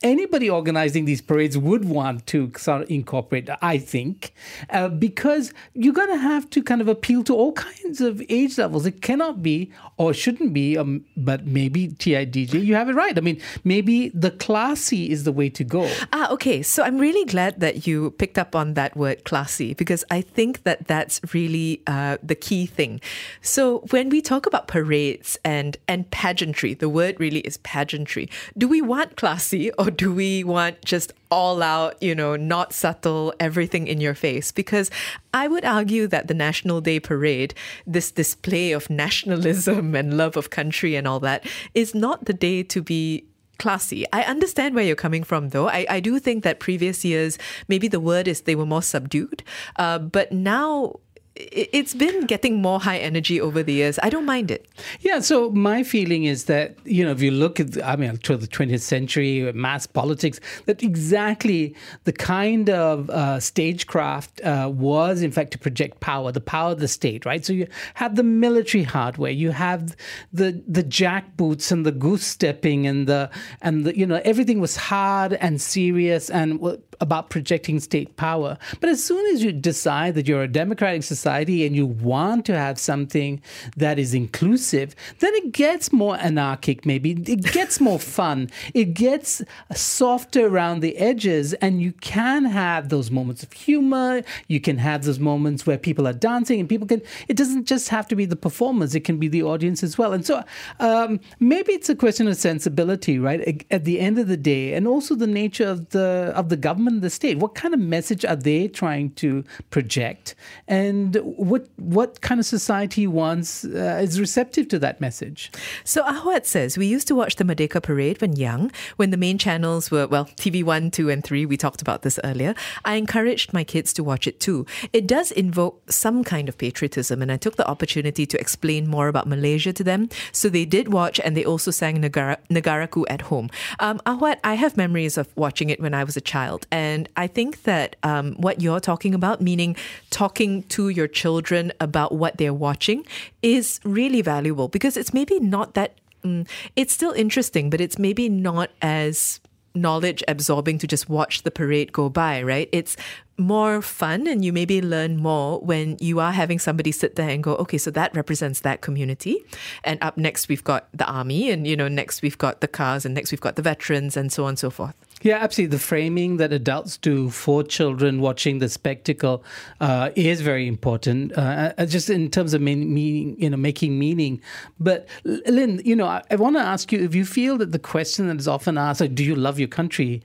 [0.03, 4.33] anybody organizing these parades would want to sort of incorporate, I think,
[4.69, 8.57] uh, because you're going to have to kind of appeal to all kinds of age
[8.57, 8.85] levels.
[8.85, 13.17] It cannot be or shouldn't be, um, but maybe TIDJ, you have it right.
[13.17, 15.89] I mean, maybe the classy is the way to go.
[16.13, 16.61] Ah, okay.
[16.61, 20.63] So I'm really glad that you picked up on that word classy because I think
[20.63, 23.01] that that's really uh, the key thing.
[23.41, 28.29] So when we talk about parades and and pageantry, the word really is pageantry.
[28.57, 33.33] Do we want classy or do we want just all out, you know, not subtle,
[33.39, 34.51] everything in your face?
[34.51, 34.89] Because
[35.33, 37.53] I would argue that the National Day Parade,
[37.85, 42.63] this display of nationalism and love of country and all that, is not the day
[42.63, 43.25] to be
[43.59, 44.05] classy.
[44.11, 45.67] I understand where you're coming from, though.
[45.69, 49.43] I, I do think that previous years, maybe the word is they were more subdued.
[49.75, 50.95] Uh, but now
[51.35, 53.97] it's been getting more high energy over the years.
[54.03, 54.67] I don't mind it.
[54.99, 58.35] Yeah, so my feeling is that, you know, if you look at, I mean, to
[58.35, 65.31] the 20th century, mass politics, that exactly the kind of uh, stagecraft uh, was, in
[65.31, 67.45] fact, to project power, the power of the state, right?
[67.45, 69.95] So you have the military hardware, you have
[70.33, 73.29] the the jackboots and the goose stepping and the,
[73.61, 76.59] and the, you know, everything was hard and serious and
[77.01, 78.57] about projecting state power.
[78.79, 82.57] But as soon as you decide that you're a democratic society and you want to
[82.57, 83.41] have something
[83.75, 87.11] that is inclusive, then it gets more anarchic, maybe.
[87.11, 88.49] It gets more fun.
[88.73, 89.41] It gets
[89.73, 94.21] softer around the edges, and you can have those moments of humor.
[94.47, 97.89] You can have those moments where people are dancing and people can, it doesn't just
[97.89, 100.13] have to be the performers, it can be the audience as well.
[100.13, 100.43] And so
[100.79, 103.65] um, maybe it's a question of sensibility, right?
[103.71, 106.90] At the end of the day, and also the nature of the of the government
[106.99, 107.37] the state.
[107.37, 110.35] What kind of message are they trying to project?
[110.67, 115.51] And what what kind of society wants uh, is receptive to that message?
[115.83, 119.37] So Ahwat says we used to watch the Merdeka parade when young, when the main
[119.37, 121.45] channels were well TV one, two, and three.
[121.45, 122.53] We talked about this earlier.
[122.83, 124.65] I encouraged my kids to watch it too.
[124.91, 129.07] It does invoke some kind of patriotism, and I took the opportunity to explain more
[129.07, 130.09] about Malaysia to them.
[130.31, 133.49] So they did watch, and they also sang Negara, Negaraku at home.
[133.79, 136.80] Um, Ahwat, I have memories of watching it when I was a child, and
[137.15, 139.75] I think that um, what you're talking about, meaning
[140.09, 143.05] talking to your children about what they're watching,
[143.41, 148.29] is really valuable because it's maybe not that Mm, it's still interesting, but it's maybe
[148.29, 149.39] not as
[149.73, 152.69] knowledge absorbing to just watch the parade go by, right?
[152.71, 152.97] It's
[153.41, 157.43] more fun and you maybe learn more when you are having somebody sit there and
[157.43, 159.43] go, okay, so that represents that community.
[159.83, 163.05] And up next, we've got the army, and, you know, next we've got the cars,
[163.05, 164.93] and next we've got the veterans, and so on and so forth.
[165.21, 165.77] Yeah, absolutely.
[165.77, 169.43] The framing that adults do for children watching the spectacle
[169.79, 173.99] uh, is very important, uh, uh, just in terms of mean, meaning, you know, making
[173.99, 174.41] meaning.
[174.79, 177.79] But Lynn, you know, I, I want to ask you if you feel that the
[177.79, 180.23] question that is often asked, like, "Do you love your country?"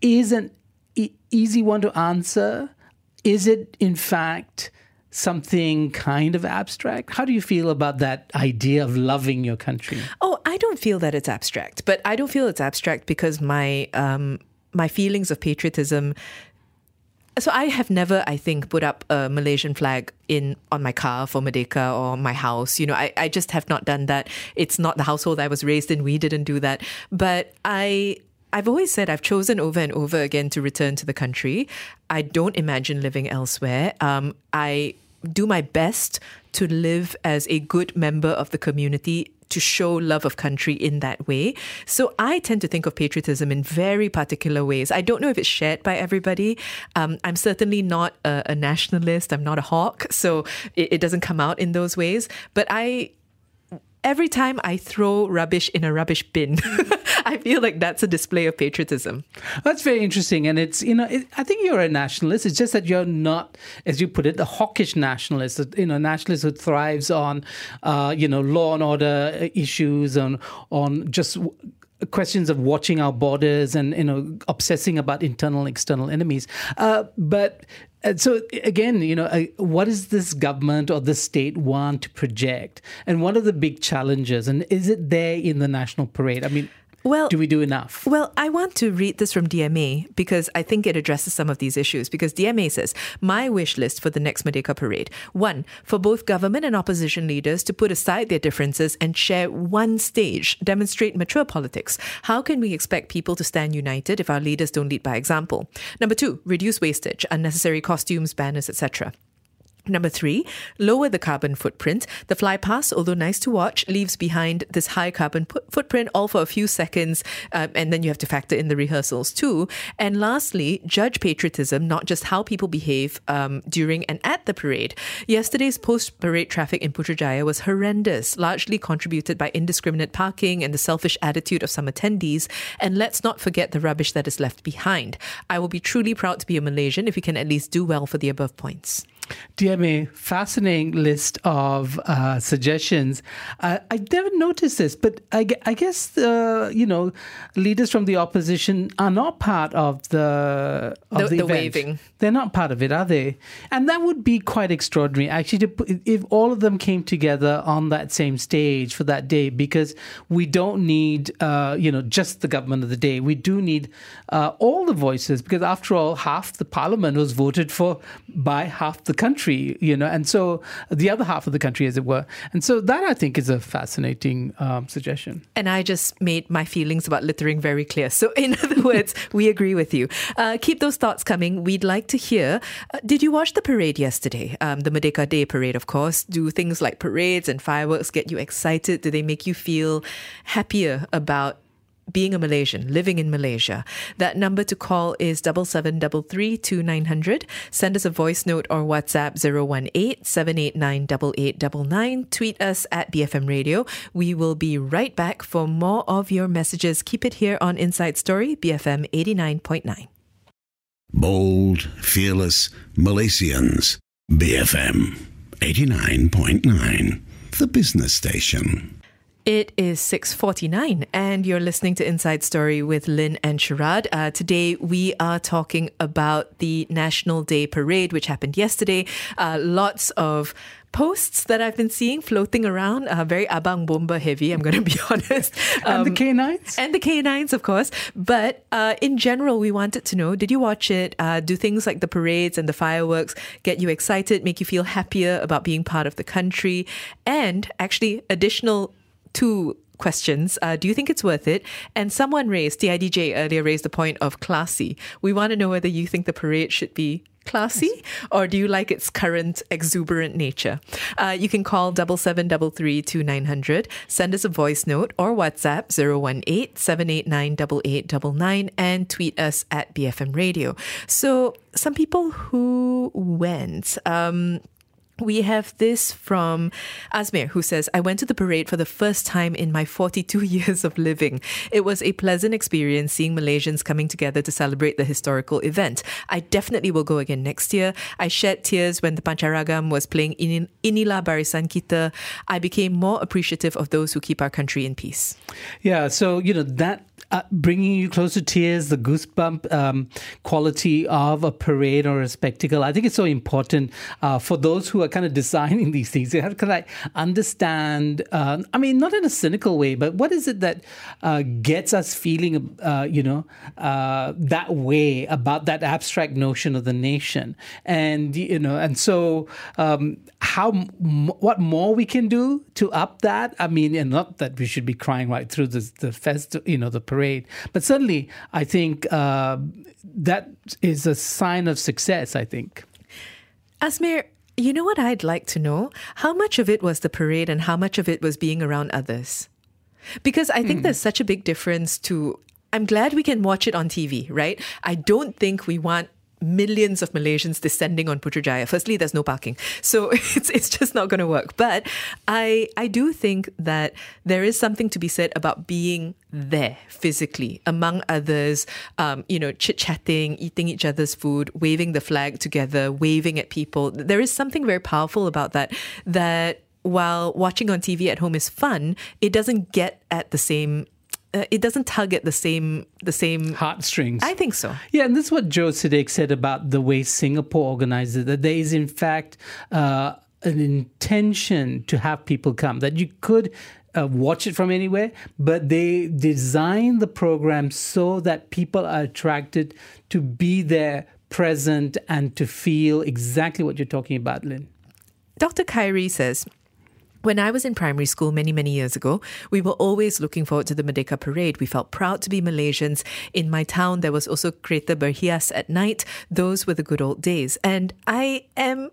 [0.00, 0.50] is an
[0.94, 2.70] e- easy one to answer.
[3.24, 4.70] Is it, in fact?
[5.10, 7.12] something kind of abstract?
[7.14, 9.98] How do you feel about that idea of loving your country?
[10.20, 13.88] Oh, I don't feel that it's abstract, but I don't feel it's abstract because my
[13.92, 14.38] um,
[14.72, 16.14] my feelings of patriotism.
[17.38, 21.26] So I have never, I think, put up a Malaysian flag in on my car
[21.26, 22.78] for Merdeka or my house.
[22.78, 24.28] You know, I, I just have not done that.
[24.56, 26.02] It's not the household I was raised in.
[26.02, 26.82] We didn't do that.
[27.10, 28.18] But I
[28.52, 31.68] I've always said I've chosen over and over again to return to the country.
[32.08, 33.94] I don't imagine living elsewhere.
[34.00, 34.94] Um, I
[35.32, 36.20] do my best
[36.52, 41.00] to live as a good member of the community to show love of country in
[41.00, 41.54] that way.
[41.84, 44.90] So I tend to think of patriotism in very particular ways.
[44.90, 46.56] I don't know if it's shared by everybody.
[46.96, 49.32] Um, I'm certainly not a, a, nationalist.
[49.32, 50.44] I'm not a hawk, so
[50.76, 52.28] it, it doesn't come out in those ways.
[52.54, 53.10] But I
[54.04, 56.58] every time I throw rubbish in a rubbish bin,
[57.24, 59.24] I feel like that's a display of patriotism.
[59.64, 60.46] That's very interesting.
[60.46, 62.46] And it's, you know, it, I think you're a nationalist.
[62.46, 66.42] It's just that you're not, as you put it, a hawkish nationalist, you know, nationalist
[66.42, 67.44] who thrives on,
[67.82, 70.38] uh, you know, law and order issues, on,
[70.70, 71.36] on just
[72.06, 76.46] questions of watching our borders and you know obsessing about internal external enemies.
[76.76, 77.64] Uh, but
[78.02, 82.10] and so again, you know, uh, what does this government or the state want to
[82.10, 86.44] project, and what are the big challenges, and is it there in the national parade?
[86.44, 86.70] I mean,
[87.02, 88.06] well, do we do enough?
[88.06, 91.58] Well, I want to read this from DMA because I think it addresses some of
[91.58, 92.08] these issues.
[92.08, 96.64] Because DMA says, My wish list for the next Merdeka parade one, for both government
[96.64, 101.98] and opposition leaders to put aside their differences and share one stage, demonstrate mature politics.
[102.22, 105.70] How can we expect people to stand united if our leaders don't lead by example?
[106.00, 109.12] Number two, reduce wastage, unnecessary costumes, banners, etc.
[109.86, 110.46] Number three,
[110.78, 112.06] lower the carbon footprint.
[112.26, 116.42] The fly pass, although nice to watch, leaves behind this high carbon footprint all for
[116.42, 119.68] a few seconds, um, and then you have to factor in the rehearsals too.
[119.98, 124.94] And lastly, judge patriotism, not just how people behave um, during and at the parade.
[125.26, 130.78] Yesterday's post parade traffic in Putrajaya was horrendous, largely contributed by indiscriminate parking and the
[130.78, 132.48] selfish attitude of some attendees.
[132.80, 135.16] And let's not forget the rubbish that is left behind.
[135.48, 137.84] I will be truly proud to be a Malaysian if we can at least do
[137.84, 139.04] well for the above points.
[139.56, 143.22] DMA, fascinating list of uh, suggestions.
[143.60, 147.12] Uh, I never noticed this, but I, I guess the you know
[147.56, 151.98] leaders from the opposition are not part of the of the, the, the waving.
[152.18, 153.38] They're not part of it, are they?
[153.70, 157.88] And that would be quite extraordinary, actually, put, if all of them came together on
[157.90, 159.94] that same stage for that day, because
[160.28, 163.20] we don't need uh, you know just the government of the day.
[163.20, 163.90] We do need
[164.30, 169.04] uh, all the voices, because after all, half the parliament was voted for by half
[169.04, 172.24] the country, you know, and so the other half of the country, as it were.
[172.54, 175.42] And so that I think is a fascinating um, suggestion.
[175.54, 178.08] And I just made my feelings about littering very clear.
[178.08, 180.08] So, in other words, we agree with you.
[180.38, 181.64] Uh, keep those thoughts coming.
[181.64, 182.60] We'd like to hear.
[182.94, 184.56] Uh, did you watch the parade yesterday?
[184.62, 186.24] Um, the Merdeka Day parade, of course.
[186.24, 189.02] Do things like parades and fireworks get you excited?
[189.02, 190.02] Do they make you feel
[190.44, 191.58] happier about
[192.10, 193.84] being a Malaysian, living in Malaysia.
[194.18, 197.46] That number to call is double seven double three two nine hundred.
[197.70, 202.24] Send us a voice note or WhatsApp 018 789 8899.
[202.30, 203.86] Tweet us at BFM Radio.
[204.12, 207.02] We will be right back for more of your messages.
[207.02, 210.08] Keep it here on Inside Story, BFM 89.9.
[211.12, 213.98] Bold, fearless Malaysians.
[214.30, 215.18] BFM
[215.60, 217.20] 89.9,
[217.58, 218.99] the business station.
[219.46, 224.06] It is 6:49 and you're listening to Inside Story with Lynn and Sharad.
[224.12, 229.06] Uh, today we are talking about the National Day Parade which happened yesterday.
[229.38, 230.52] Uh, lots of
[230.92, 234.82] posts that I've been seeing floating around, uh, very Abang Bomba heavy, I'm going to
[234.82, 235.54] be honest.
[235.86, 236.76] and the Um, canines?
[236.78, 237.90] and the canines, of course.
[238.14, 241.16] But uh, in general, we wanted to know did you watch it?
[241.18, 244.82] Uh, do things like the parades and the fireworks get you excited, make you feel
[244.84, 246.86] happier about being part of the country?
[247.24, 248.92] And actually, additional
[249.32, 250.58] two questions.
[250.62, 251.64] Uh, do you think it's worth it?
[251.94, 254.96] And someone raised, TIDJ earlier raised the point of classy.
[255.22, 258.68] We want to know whether you think the parade should be classy or do you
[258.68, 260.80] like its current exuberant nature?
[261.18, 263.88] Uh, you can call double seven double three two nine hundred.
[264.08, 270.34] Send us a voice note or WhatsApp 018 789 8899 and tweet us at BFM
[270.36, 270.76] Radio.
[271.06, 274.60] So some people who went, um,
[275.20, 276.72] we have this from
[277.12, 280.40] Asmir, who says, I went to the parade for the first time in my 42
[280.44, 281.40] years of living.
[281.70, 286.02] It was a pleasant experience seeing Malaysians coming together to celebrate the historical event.
[286.28, 287.92] I definitely will go again next year.
[288.18, 292.12] I shed tears when the Pancaragam was playing in Inilah Barisan Kita.
[292.48, 295.36] I became more appreciative of those who keep our country in peace.
[295.82, 300.08] Yeah, so you know that uh, bringing you close to tears, the goosebump um,
[300.42, 302.82] quality of a parade or a spectacle.
[302.82, 306.32] I think it's so important uh, for those who are kind of designing these things.
[306.32, 308.22] Have to like understand.
[308.32, 310.84] Uh, I mean, not in a cynical way, but what is it that
[311.22, 313.44] uh, gets us feeling, uh, you know,
[313.76, 320.16] that way about that abstract notion of the nation, and you know, and so um,
[320.40, 323.54] how m- what more we can do to up that.
[323.58, 326.78] I mean, and not that we should be crying right through the the fest, you
[326.78, 327.19] know, the parade,
[327.72, 329.58] but certainly I think uh,
[330.04, 330.48] that
[330.82, 332.34] is a sign of success.
[332.36, 332.84] I think.
[333.80, 334.24] Asmir,
[334.56, 335.90] you know what I'd like to know?
[336.16, 338.90] How much of it was the parade and how much of it was being around
[338.90, 339.48] others?
[340.22, 342.38] Because I think there's such a big difference to.
[342.72, 344.60] I'm glad we can watch it on TV, right?
[344.84, 346.08] I don't think we want
[346.40, 348.66] millions of Malaysians descending on Putrajaya.
[348.66, 351.56] Firstly, there's no parking, so it's it's just not going to work.
[351.56, 351.86] But
[352.28, 357.60] I I do think that there is something to be said about being there physically
[357.66, 358.66] among others.
[358.98, 363.50] Um, you know, chit chatting, eating each other's food, waving the flag together, waving at
[363.50, 363.90] people.
[363.90, 365.72] There is something very powerful about that.
[366.06, 370.86] That while watching on TV at home is fun, it doesn't get at the same.
[371.32, 374.22] Uh, it doesn't tug at the same the same Heartstrings.
[374.22, 374.74] I think so.
[374.90, 378.42] Yeah, and this is what Joe Sidek said about the way Singapore organizes it, that
[378.42, 379.36] there is, in fact,
[379.70, 383.52] uh, an intention to have people come, that you could
[383.96, 389.74] uh, watch it from anywhere, but they design the program so that people are attracted
[390.08, 394.68] to be there, present, and to feel exactly what you're talking about, Lynn.
[395.38, 395.64] Dr.
[395.64, 396.46] Kyrie says,
[397.22, 400.66] when I was in primary school many, many years ago, we were always looking forward
[400.68, 401.60] to the Merdeka Parade.
[401.60, 403.02] We felt proud to be Malaysians.
[403.32, 406.04] In my town, there was also Kereta Berhias at night.
[406.30, 407.58] Those were the good old days.
[407.62, 408.90] And I am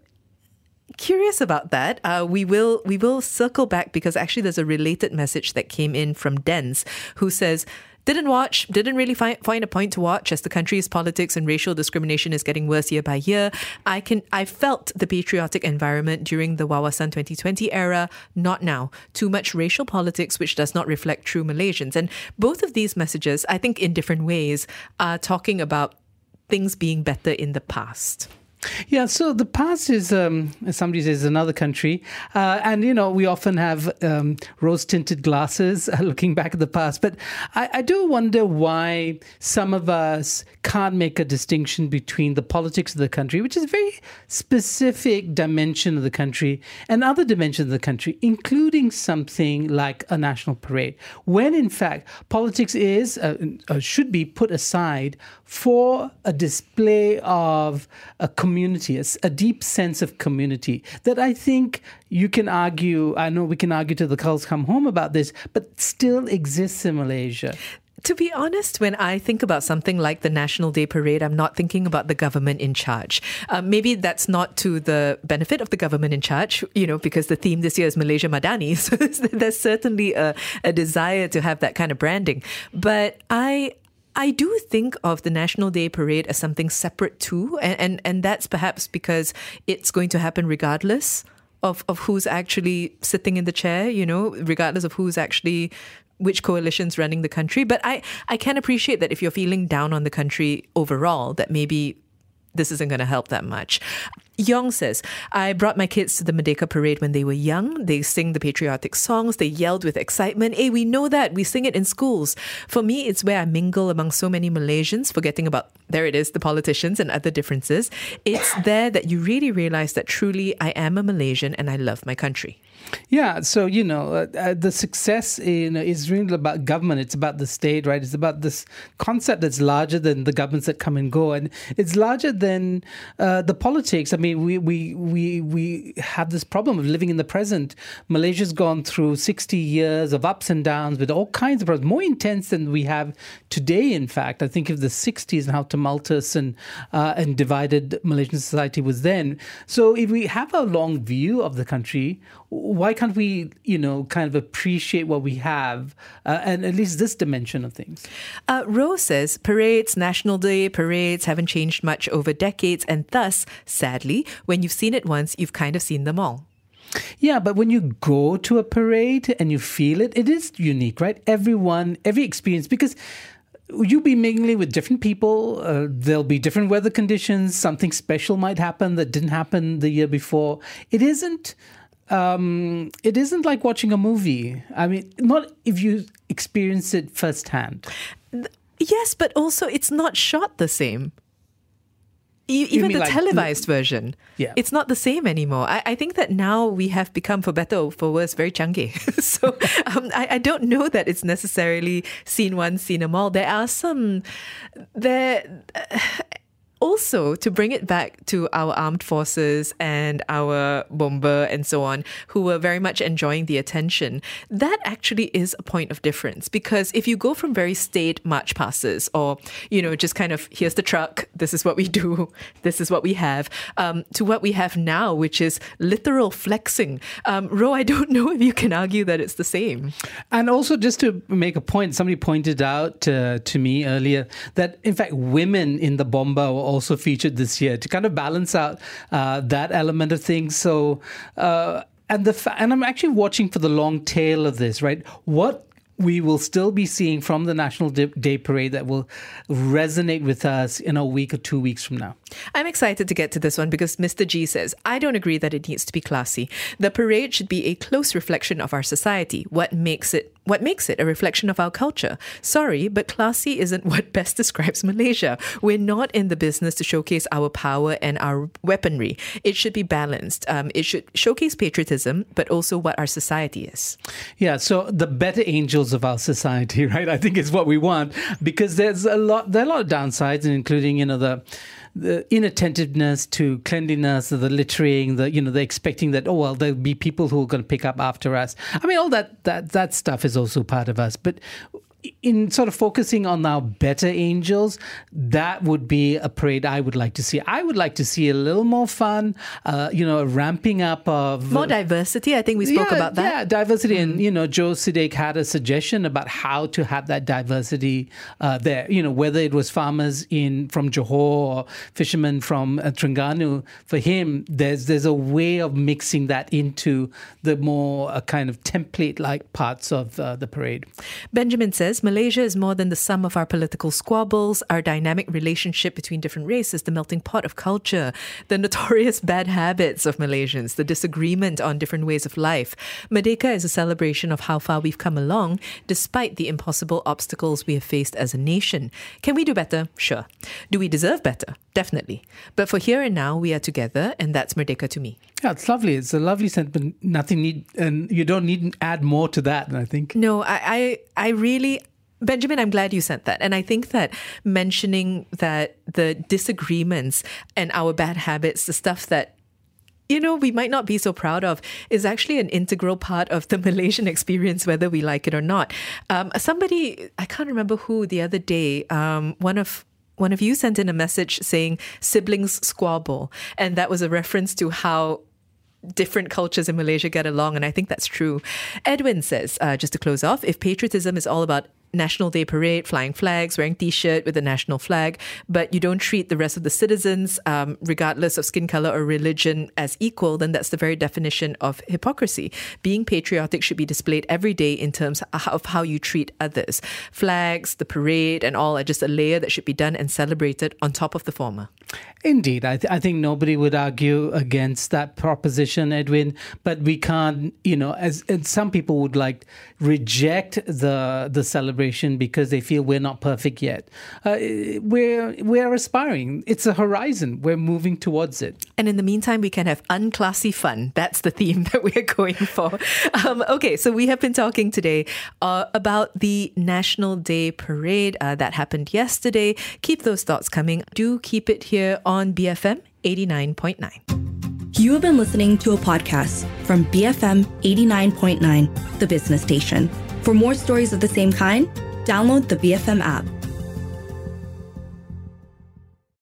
[0.98, 2.00] curious about that.
[2.04, 5.96] Uh, we will we will circle back because actually there's a related message that came
[5.96, 6.86] in from Dens
[7.16, 7.66] who says.
[8.08, 11.46] Didn't watch, didn't really find, find a point to watch as the country's politics and
[11.46, 13.52] racial discrimination is getting worse year by year.
[13.86, 18.92] I can I felt the patriotic environment during the Wawasan 2020 era, not now.
[19.12, 21.98] Too much racial politics which does not reflect true Malaysians.
[21.98, 22.10] And
[22.40, 24.67] both of these messages, I think in different ways,
[25.02, 25.96] are talking about
[26.48, 28.29] things being better in the past.
[28.88, 32.04] Yeah, so the past is, um, somebody says, another country.
[32.36, 36.68] Uh, and, you know, we often have um, rose tinted glasses looking back at the
[36.68, 37.02] past.
[37.02, 37.15] But
[37.56, 42.94] I, I do wonder why some of us can't make a distinction between the politics
[42.94, 47.68] of the country, which is a very specific dimension of the country, and other dimensions
[47.68, 50.96] of the country, including something like a national parade,
[51.26, 53.38] when in fact politics is, uh,
[53.80, 55.15] should be put aside
[55.46, 57.88] for a display of
[58.20, 63.16] a commitment community, a, a deep sense of community that I think you can argue.
[63.16, 66.84] I know we can argue till the cows come home about this, but still exists
[66.84, 67.54] in Malaysia.
[68.04, 71.56] To be honest, when I think about something like the National Day Parade, I'm not
[71.56, 73.22] thinking about the government in charge.
[73.50, 77.28] Um, maybe that's not to the benefit of the government in charge, you know, because
[77.28, 78.74] the theme this year is Malaysia Madani.
[78.88, 78.96] So
[79.38, 80.34] there's certainly a,
[80.64, 82.42] a desire to have that kind of branding.
[82.74, 83.74] But I.
[84.18, 88.24] I do think of the National Day Parade as something separate too, and, and, and
[88.24, 89.32] that's perhaps because
[89.68, 91.24] it's going to happen regardless
[91.62, 95.72] of, of who's actually sitting in the chair, you know, regardless of who's actually
[96.18, 97.63] which coalition's running the country.
[97.63, 101.52] But I, I can appreciate that if you're feeling down on the country overall, that
[101.52, 101.96] maybe
[102.58, 103.80] this isn't going to help that much.
[104.40, 105.02] Yong says,
[105.32, 107.86] I brought my kids to the Merdeka parade when they were young.
[107.86, 109.38] They sing the patriotic songs.
[109.38, 110.56] They yelled with excitement.
[110.56, 111.34] Hey, we know that.
[111.34, 112.36] We sing it in schools.
[112.68, 116.32] For me, it's where I mingle among so many Malaysians, forgetting about, there it is,
[116.32, 117.90] the politicians and other differences.
[118.26, 122.06] It's there that you really realize that truly I am a Malaysian and I love
[122.06, 122.62] my country.
[123.10, 127.00] Yeah, so you know, uh, uh, the success in, is really about government.
[127.00, 128.02] It's about the state, right?
[128.02, 128.65] It's about this
[128.98, 132.83] concept that's larger than the governments that come and go, and it's larger than
[133.19, 134.13] uh, the politics.
[134.13, 137.75] I mean, we we we we have this problem of living in the present.
[138.10, 142.04] Malaysia's gone through sixty years of ups and downs with all kinds of problems, more
[142.04, 143.15] intense than we have
[143.50, 143.94] today.
[143.94, 146.56] In fact, I think of the '60s and how tumultuous and
[146.92, 149.40] uh, and divided Malaysian society was then.
[149.65, 152.19] So, if we have a long view of the country
[152.50, 155.95] why can't we, you know, kind of appreciate what we have
[156.25, 158.06] uh, and at least this dimension of things?
[158.48, 164.25] Uh, Rose says parades, National Day parades haven't changed much over decades, and thus, sadly,
[164.45, 166.45] when you've seen it once, you've kind of seen them all.
[167.19, 171.02] Yeah, but when you go to a parade and you feel it, it is unique,
[171.02, 171.21] right?
[171.27, 172.95] Everyone, every experience, because
[173.69, 175.60] you'll be mingling with different people.
[175.62, 177.56] Uh, there'll be different weather conditions.
[177.56, 180.60] Something special might happen that didn't happen the year before.
[180.91, 181.56] It isn't.
[182.10, 184.64] Um, it isn't like watching a movie.
[184.76, 187.86] I mean, not if you experience it firsthand.
[188.80, 191.12] Yes, but also it's not shot the same.
[192.50, 194.54] E- even the like- televised version, Yeah.
[194.56, 195.68] it's not the same anymore.
[195.68, 198.92] I, I think that now we have become, for better or for worse, very chunky.
[199.20, 199.50] so
[199.88, 203.30] um, I, I don't know that it's necessarily seen one, seen them all.
[203.32, 204.24] There are some
[204.96, 205.44] there.
[206.80, 212.04] Also to bring it back to our armed forces and our Bomba and so on
[212.28, 214.21] who were very much enjoying the attention.
[214.50, 218.56] That actually is a point of difference because if you go from very staid march
[218.56, 219.38] passes or
[219.69, 222.92] you know just kind of here's the truck this is what we do this is
[222.92, 227.00] what we have um, to what we have now which is literal flexing.
[227.25, 229.94] Um, ro i don't know if you can argue that it's the same.
[230.32, 234.78] And also, just to make a point, somebody pointed out uh, to me earlier that,
[234.84, 238.80] in fact, women in the Bomba also featured this year to kind of balance out
[239.12, 240.56] uh, that element of things.
[240.56, 241.02] So,
[241.38, 245.06] uh, and the fa- and I'm actually watching for the long tail of this, right?
[245.26, 249.10] What we will still be seeing from the National Day Day Parade that will
[249.50, 252.15] resonate with us in a week or two weeks from now.
[252.54, 254.26] I'm excited to get to this one because Mr.
[254.26, 256.50] G says, I don't agree that it needs to be classy.
[256.80, 259.48] The parade should be a close reflection of our society.
[259.50, 262.17] What makes it what makes it a reflection of our culture?
[262.41, 265.37] Sorry, but classy isn't what best describes Malaysia.
[265.62, 269.17] We're not in the business to showcase our power and our weaponry.
[269.43, 270.45] It should be balanced.
[270.48, 273.98] Um, it should showcase patriotism, but also what our society is.
[274.37, 277.10] Yeah, so the better angels of our society, right?
[277.10, 279.87] I think is what we want because there's a lot there are a lot of
[279.87, 281.41] downsides, including you know the
[282.00, 286.75] the inattentiveness to cleanliness, the littering, the you know the expecting that oh well there'll
[286.75, 288.56] be people who are going to pick up after us.
[288.73, 291.39] I mean all that that that stuff is also part of us, but
[292.21, 294.77] in sort of focusing on now better angels,
[295.12, 297.39] that would be a parade I would like to see.
[297.41, 299.35] I would like to see a little more fun,
[299.65, 302.35] uh, you know, a ramping up of More diversity.
[302.35, 303.33] I think we spoke yeah, about that.
[303.33, 303.98] Yeah, diversity.
[303.98, 308.58] And, you know, Joe Sidek had a suggestion about how to have that diversity uh,
[308.58, 308.89] there.
[308.91, 313.62] You know, whether it was farmers in from Johor or fishermen from uh.
[313.85, 317.10] For him, there's there's a way of mixing that into
[317.43, 320.85] the more uh, kind of template-like parts of uh, the parade.
[321.33, 325.96] Benjamin says Malaysia is more than the sum of our political squabbles, our dynamic relationship
[325.96, 328.12] between different races, the melting pot of culture,
[328.50, 332.75] the notorious bad habits of Malaysians, the disagreement on different ways of life.
[333.10, 337.75] Merdeka is a celebration of how far we've come along, despite the impossible obstacles we
[337.75, 338.92] have faced as a nation.
[339.21, 339.88] Can we do better?
[339.96, 340.25] Sure.
[340.69, 341.56] Do we deserve better?
[341.78, 342.23] Definitely.
[342.56, 345.19] But for here and now, we are together, and that's Merdeka to me.
[345.44, 345.94] Yeah, it's lovely.
[345.94, 346.96] It's a lovely sentiment.
[347.04, 349.71] Nothing need, and you don't need to add more to that.
[349.71, 350.15] I think.
[350.15, 351.82] No, I, I, I really
[352.19, 353.38] Benjamin, I'm glad you sent that.
[353.42, 354.12] And I think that
[354.44, 357.21] mentioning that the disagreements
[357.56, 359.36] and our bad habits, the stuff that
[360.10, 363.48] you know, we might not be so proud of, is actually an integral part of
[363.50, 365.73] the Malaysian experience, whether we like it or not.
[366.10, 369.86] Um, somebody, I can't remember who, the other day, um, one of
[370.18, 374.54] one of you sent in a message saying siblings squabble, and that was a reference
[374.56, 375.22] to how
[375.94, 378.42] different cultures in Malaysia get along, and I think that's true.
[378.86, 382.88] Edwin says, uh, just to close off, if patriotism is all about National Day parade,
[382.88, 386.63] flying flags, wearing T-shirt with the national flag, but you don't treat the rest of
[386.63, 390.96] the citizens, um, regardless of skin color or religion, as equal, then that's the very
[390.96, 392.52] definition of hypocrisy.
[392.81, 396.81] Being patriotic should be displayed every day in terms of how you treat others.
[397.12, 400.75] Flags, the parade, and all are just a layer that should be done and celebrated
[400.81, 401.69] on top of the former.
[402.23, 406.35] Indeed, I, th- I think nobody would argue against that proposition, Edwin.
[406.63, 409.46] But we can't, you know, as, some people would like
[409.79, 413.88] reject the the celebration because they feel we're not perfect yet.
[414.25, 414.38] Uh,
[414.81, 416.44] we're we're aspiring.
[416.48, 417.42] It's a horizon.
[417.42, 418.65] We're moving towards it.
[418.77, 420.94] And in the meantime, we can have unclassy fun.
[420.96, 422.79] That's the theme that we're going for.
[423.25, 425.06] Um, okay, so we have been talking today
[425.42, 429.56] uh, about the National Day Parade uh, that happened yesterday.
[429.83, 430.83] Keep those thoughts coming.
[430.96, 434.80] Do keep it here on BFM 89.9.
[434.80, 439.88] You have been listening to a podcast from BFM 89.9, the business station.
[440.23, 441.67] For more stories of the same kind,
[442.04, 443.25] download the BFM app.